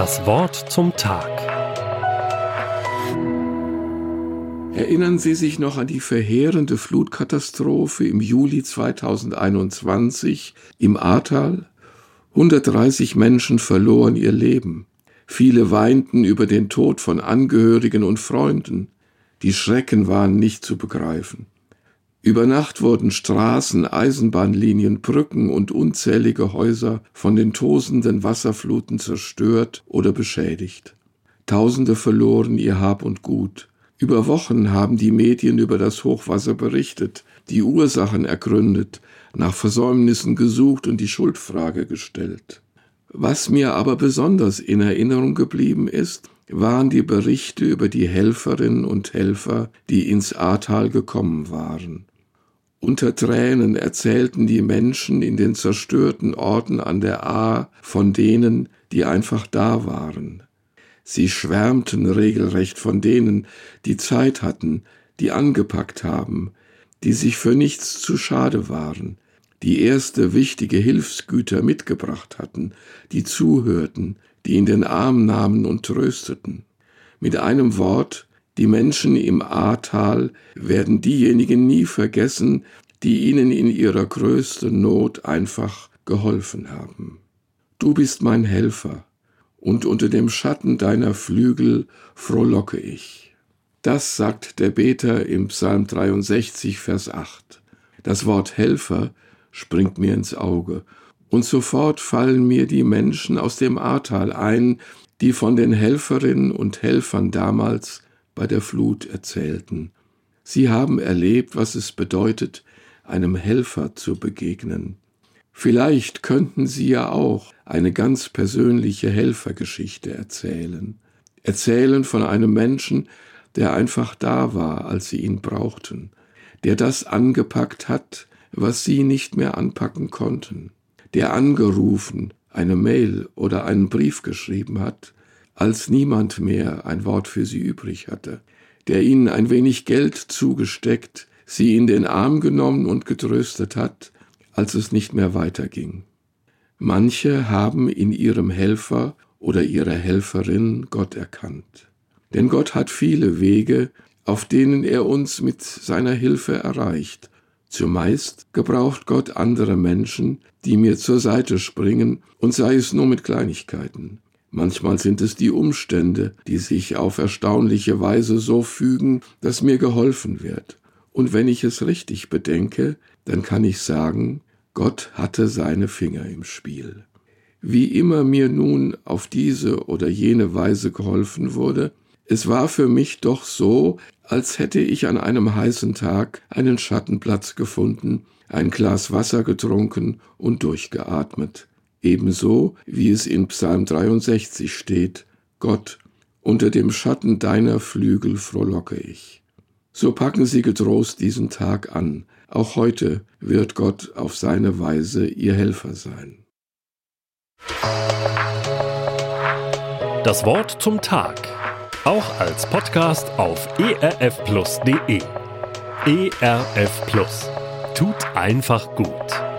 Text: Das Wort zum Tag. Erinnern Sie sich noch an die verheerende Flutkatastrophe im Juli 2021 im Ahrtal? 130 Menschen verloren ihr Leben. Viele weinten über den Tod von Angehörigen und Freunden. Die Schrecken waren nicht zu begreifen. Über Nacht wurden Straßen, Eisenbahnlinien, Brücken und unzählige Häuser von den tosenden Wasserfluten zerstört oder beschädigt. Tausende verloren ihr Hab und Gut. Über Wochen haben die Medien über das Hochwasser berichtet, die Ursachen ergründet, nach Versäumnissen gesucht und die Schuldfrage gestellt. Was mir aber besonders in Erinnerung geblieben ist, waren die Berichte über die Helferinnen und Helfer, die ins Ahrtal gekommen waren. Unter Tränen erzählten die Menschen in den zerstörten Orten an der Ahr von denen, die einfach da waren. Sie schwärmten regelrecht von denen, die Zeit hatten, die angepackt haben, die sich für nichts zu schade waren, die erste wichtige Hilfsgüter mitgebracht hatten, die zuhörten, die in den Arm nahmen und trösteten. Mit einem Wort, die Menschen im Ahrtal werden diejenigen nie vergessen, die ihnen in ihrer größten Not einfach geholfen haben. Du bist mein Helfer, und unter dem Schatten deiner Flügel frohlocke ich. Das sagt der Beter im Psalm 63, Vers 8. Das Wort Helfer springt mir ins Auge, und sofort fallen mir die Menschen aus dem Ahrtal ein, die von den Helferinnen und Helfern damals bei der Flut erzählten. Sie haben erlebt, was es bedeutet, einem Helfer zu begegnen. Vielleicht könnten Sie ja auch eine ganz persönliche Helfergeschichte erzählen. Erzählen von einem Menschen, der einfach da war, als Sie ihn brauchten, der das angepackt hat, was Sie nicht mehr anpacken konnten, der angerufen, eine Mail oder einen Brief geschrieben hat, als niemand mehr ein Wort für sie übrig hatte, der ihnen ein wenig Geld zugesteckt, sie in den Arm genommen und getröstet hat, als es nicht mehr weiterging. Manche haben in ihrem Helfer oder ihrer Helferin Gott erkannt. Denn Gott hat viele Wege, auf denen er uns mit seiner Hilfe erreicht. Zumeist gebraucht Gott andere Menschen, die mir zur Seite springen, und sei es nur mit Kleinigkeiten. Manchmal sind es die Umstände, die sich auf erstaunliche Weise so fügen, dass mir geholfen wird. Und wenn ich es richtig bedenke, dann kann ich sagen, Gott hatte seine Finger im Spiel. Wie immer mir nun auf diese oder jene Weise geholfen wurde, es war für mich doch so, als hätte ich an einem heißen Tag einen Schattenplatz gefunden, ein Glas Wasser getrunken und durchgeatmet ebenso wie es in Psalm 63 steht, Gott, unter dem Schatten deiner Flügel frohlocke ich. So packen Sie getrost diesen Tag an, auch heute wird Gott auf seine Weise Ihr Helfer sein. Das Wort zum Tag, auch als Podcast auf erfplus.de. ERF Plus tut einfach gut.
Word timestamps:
Das 0.00 0.24
Wort 0.24 0.56
zum 0.70 0.96
Tag. 0.96 1.28
Erinnern 4.74 5.18
Sie 5.18 5.34
sich 5.34 5.58
noch 5.58 5.76
an 5.76 5.88
die 5.88 6.00
verheerende 6.00 6.78
Flutkatastrophe 6.78 8.06
im 8.06 8.22
Juli 8.22 8.62
2021 8.62 10.54
im 10.78 10.96
Ahrtal? 10.96 11.68
130 12.30 13.14
Menschen 13.14 13.58
verloren 13.58 14.16
ihr 14.16 14.32
Leben. 14.32 14.86
Viele 15.26 15.70
weinten 15.70 16.24
über 16.24 16.46
den 16.46 16.70
Tod 16.70 17.02
von 17.02 17.20
Angehörigen 17.20 18.02
und 18.02 18.18
Freunden. 18.18 18.88
Die 19.42 19.52
Schrecken 19.52 20.06
waren 20.06 20.36
nicht 20.36 20.64
zu 20.64 20.78
begreifen. 20.78 21.44
Über 22.22 22.46
Nacht 22.46 22.82
wurden 22.82 23.10
Straßen, 23.10 23.86
Eisenbahnlinien, 23.86 25.00
Brücken 25.00 25.48
und 25.48 25.72
unzählige 25.72 26.52
Häuser 26.52 27.02
von 27.14 27.34
den 27.34 27.54
tosenden 27.54 28.22
Wasserfluten 28.22 28.98
zerstört 28.98 29.82
oder 29.86 30.12
beschädigt. 30.12 30.96
Tausende 31.46 31.96
verloren 31.96 32.58
ihr 32.58 32.78
Hab 32.78 33.02
und 33.02 33.22
Gut. 33.22 33.68
Über 33.96 34.26
Wochen 34.26 34.70
haben 34.70 34.98
die 34.98 35.10
Medien 35.10 35.58
über 35.58 35.78
das 35.78 36.04
Hochwasser 36.04 36.52
berichtet, 36.52 37.24
die 37.48 37.62
Ursachen 37.62 38.26
ergründet, 38.26 39.00
nach 39.34 39.54
Versäumnissen 39.54 40.36
gesucht 40.36 40.86
und 40.86 41.00
die 41.00 41.08
Schuldfrage 41.08 41.86
gestellt. 41.86 42.60
Was 43.08 43.48
mir 43.48 43.74
aber 43.74 43.96
besonders 43.96 44.60
in 44.60 44.82
Erinnerung 44.82 45.34
geblieben 45.34 45.88
ist, 45.88 46.28
waren 46.50 46.90
die 46.90 47.02
Berichte 47.02 47.64
über 47.64 47.88
die 47.88 48.06
Helferinnen 48.06 48.84
und 48.84 49.14
Helfer, 49.14 49.70
die 49.88 50.10
ins 50.10 50.34
Ahrtal 50.34 50.90
gekommen 50.90 51.50
waren. 51.50 52.06
Unter 52.80 53.14
Tränen 53.14 53.76
erzählten 53.76 54.46
die 54.46 54.62
Menschen 54.62 55.20
in 55.20 55.36
den 55.36 55.54
zerstörten 55.54 56.34
Orten 56.34 56.80
an 56.80 57.02
der 57.02 57.26
Ahr 57.26 57.70
von 57.82 58.14
denen, 58.14 58.70
die 58.90 59.04
einfach 59.04 59.46
da 59.46 59.84
waren. 59.84 60.42
Sie 61.04 61.28
schwärmten 61.28 62.06
regelrecht 62.06 62.78
von 62.78 63.02
denen, 63.02 63.46
die 63.84 63.98
Zeit 63.98 64.40
hatten, 64.42 64.84
die 65.20 65.30
angepackt 65.30 66.04
haben, 66.04 66.52
die 67.04 67.12
sich 67.12 67.36
für 67.36 67.54
nichts 67.54 68.00
zu 68.00 68.16
schade 68.16 68.70
waren, 68.70 69.18
die 69.62 69.82
erste 69.82 70.32
wichtige 70.32 70.78
Hilfsgüter 70.78 71.62
mitgebracht 71.62 72.38
hatten, 72.38 72.72
die 73.12 73.24
zuhörten, 73.24 74.16
die 74.46 74.56
in 74.56 74.64
den 74.64 74.84
Arm 74.84 75.26
nahmen 75.26 75.66
und 75.66 75.84
trösteten. 75.84 76.64
Mit 77.18 77.36
einem 77.36 77.76
Wort, 77.76 78.26
die 78.58 78.66
Menschen 78.66 79.16
im 79.16 79.42
Ahrtal 79.42 80.32
werden 80.54 81.00
diejenigen 81.00 81.66
nie 81.66 81.86
vergessen, 81.86 82.64
die 83.02 83.28
ihnen 83.30 83.50
in 83.52 83.68
ihrer 83.68 84.04
größten 84.04 84.80
Not 84.80 85.24
einfach 85.24 85.88
geholfen 86.04 86.70
haben. 86.70 87.20
Du 87.78 87.94
bist 87.94 88.22
mein 88.22 88.44
Helfer, 88.44 89.04
und 89.56 89.84
unter 89.84 90.08
dem 90.08 90.28
Schatten 90.28 90.78
deiner 90.78 91.14
Flügel 91.14 91.86
frohlocke 92.14 92.78
ich. 92.78 93.34
Das 93.82 94.16
sagt 94.16 94.58
der 94.58 94.70
Beter 94.70 95.26
im 95.26 95.48
Psalm 95.48 95.86
63, 95.86 96.78
Vers 96.78 97.10
8. 97.10 97.62
Das 98.02 98.26
Wort 98.26 98.58
Helfer 98.58 99.14
springt 99.50 99.98
mir 99.98 100.14
ins 100.14 100.34
Auge, 100.34 100.84
und 101.28 101.44
sofort 101.44 102.00
fallen 102.00 102.46
mir 102.46 102.66
die 102.66 102.82
Menschen 102.82 103.38
aus 103.38 103.56
dem 103.56 103.78
Ahrtal 103.78 104.32
ein, 104.32 104.80
die 105.20 105.32
von 105.32 105.56
den 105.56 105.72
Helferinnen 105.72 106.50
und 106.50 106.82
Helfern 106.82 107.30
damals 107.30 108.02
bei 108.34 108.46
der 108.46 108.60
Flut 108.60 109.06
erzählten. 109.06 109.92
Sie 110.42 110.68
haben 110.68 110.98
erlebt, 110.98 111.56
was 111.56 111.74
es 111.74 111.92
bedeutet, 111.92 112.64
einem 113.04 113.36
Helfer 113.36 113.94
zu 113.94 114.16
begegnen. 114.16 114.96
Vielleicht 115.52 116.22
könnten 116.22 116.66
Sie 116.66 116.88
ja 116.88 117.10
auch 117.10 117.52
eine 117.64 117.92
ganz 117.92 118.28
persönliche 118.28 119.10
Helfergeschichte 119.10 120.14
erzählen. 120.14 120.98
Erzählen 121.42 122.04
von 122.04 122.22
einem 122.22 122.52
Menschen, 122.52 123.08
der 123.56 123.72
einfach 123.72 124.14
da 124.14 124.54
war, 124.54 124.86
als 124.86 125.08
Sie 125.10 125.20
ihn 125.20 125.40
brauchten, 125.40 126.10
der 126.64 126.76
das 126.76 127.04
angepackt 127.04 127.88
hat, 127.88 128.28
was 128.52 128.84
Sie 128.84 129.02
nicht 129.02 129.36
mehr 129.36 129.56
anpacken 129.56 130.10
konnten, 130.10 130.70
der 131.14 131.32
angerufen, 131.32 132.32
eine 132.50 132.76
Mail 132.76 133.28
oder 133.34 133.64
einen 133.64 133.88
Brief 133.88 134.22
geschrieben 134.22 134.80
hat, 134.80 135.14
als 135.60 135.90
niemand 135.90 136.40
mehr 136.40 136.86
ein 136.86 137.04
Wort 137.04 137.28
für 137.28 137.44
sie 137.44 137.58
übrig 137.58 138.08
hatte, 138.08 138.40
der 138.88 139.02
ihnen 139.02 139.28
ein 139.28 139.50
wenig 139.50 139.84
Geld 139.84 140.16
zugesteckt, 140.16 141.28
sie 141.44 141.76
in 141.76 141.86
den 141.86 142.06
Arm 142.06 142.40
genommen 142.40 142.86
und 142.86 143.04
getröstet 143.04 143.76
hat, 143.76 144.10
als 144.52 144.72
es 144.72 144.90
nicht 144.90 145.12
mehr 145.12 145.34
weiterging. 145.34 146.04
Manche 146.78 147.50
haben 147.50 147.90
in 147.90 148.10
ihrem 148.10 148.48
Helfer 148.48 149.16
oder 149.38 149.62
ihrer 149.62 149.92
Helferin 149.92 150.86
Gott 150.88 151.14
erkannt. 151.14 151.90
Denn 152.32 152.48
Gott 152.48 152.74
hat 152.74 152.88
viele 152.88 153.38
Wege, 153.38 153.90
auf 154.24 154.46
denen 154.46 154.82
er 154.82 155.04
uns 155.04 155.42
mit 155.42 155.60
seiner 155.60 156.12
Hilfe 156.12 156.54
erreicht. 156.54 157.28
Zumeist 157.68 158.46
gebraucht 158.54 159.04
Gott 159.04 159.36
andere 159.36 159.76
Menschen, 159.76 160.38
die 160.64 160.78
mir 160.78 160.96
zur 160.96 161.20
Seite 161.20 161.58
springen, 161.58 162.22
und 162.38 162.54
sei 162.54 162.76
es 162.76 162.94
nur 162.94 163.06
mit 163.06 163.24
Kleinigkeiten. 163.24 164.20
Manchmal 164.50 164.98
sind 164.98 165.20
es 165.20 165.36
die 165.36 165.50
Umstände, 165.50 166.34
die 166.46 166.58
sich 166.58 166.96
auf 166.96 167.18
erstaunliche 167.18 168.00
Weise 168.00 168.38
so 168.38 168.62
fügen, 168.62 169.20
dass 169.40 169.62
mir 169.62 169.78
geholfen 169.78 170.42
wird. 170.42 170.78
Und 171.12 171.32
wenn 171.32 171.46
ich 171.46 171.62
es 171.62 171.86
richtig 171.86 172.30
bedenke, 172.30 172.96
dann 173.24 173.42
kann 173.42 173.62
ich 173.62 173.80
sagen, 173.80 174.40
Gott 174.74 175.10
hatte 175.14 175.46
seine 175.46 175.86
Finger 175.86 176.24
im 176.26 176.42
Spiel. 176.42 177.04
Wie 177.60 177.84
immer 177.84 178.24
mir 178.24 178.48
nun 178.48 178.96
auf 179.04 179.28
diese 179.28 179.86
oder 179.86 180.08
jene 180.08 180.54
Weise 180.54 180.90
geholfen 180.90 181.54
wurde, 181.54 181.92
es 182.24 182.46
war 182.46 182.68
für 182.68 182.88
mich 182.88 183.20
doch 183.20 183.44
so, 183.44 183.98
als 184.22 184.58
hätte 184.58 184.80
ich 184.80 185.06
an 185.06 185.18
einem 185.18 185.54
heißen 185.54 185.94
Tag 185.94 186.42
einen 186.48 186.78
Schattenplatz 186.78 187.56
gefunden, 187.56 188.24
ein 188.48 188.70
Glas 188.70 189.12
Wasser 189.12 189.42
getrunken 189.42 190.20
und 190.38 190.62
durchgeatmet 190.62 191.68
ebenso 192.02 192.76
wie 192.86 193.10
es 193.10 193.26
in 193.26 193.48
Psalm 193.48 193.84
63 193.84 194.72
steht, 194.72 195.26
Gott, 195.58 195.98
unter 196.40 196.70
dem 196.70 196.90
Schatten 196.90 197.38
deiner 197.38 197.80
Flügel 197.80 198.36
frohlocke 198.36 198.96
ich. 198.96 199.42
So 199.92 200.12
packen 200.12 200.46
Sie 200.46 200.62
getrost 200.62 201.20
diesen 201.20 201.50
Tag 201.50 201.94
an, 201.94 202.24
auch 202.48 202.76
heute 202.76 203.24
wird 203.40 203.74
Gott 203.74 204.12
auf 204.16 204.36
seine 204.36 204.78
Weise 204.78 205.26
Ihr 205.26 205.54
Helfer 205.54 205.94
sein. 205.94 206.44
Das 210.24 210.44
Wort 210.44 210.82
zum 210.82 211.00
Tag, 211.00 211.48
auch 212.04 212.38
als 212.38 212.68
Podcast 212.68 213.30
auf 213.38 213.68
erfplus.de. 213.78 215.20
ERF 216.06 217.06
Plus 217.06 217.50
tut 217.94 218.16
einfach 218.34 218.94
gut. 218.96 219.49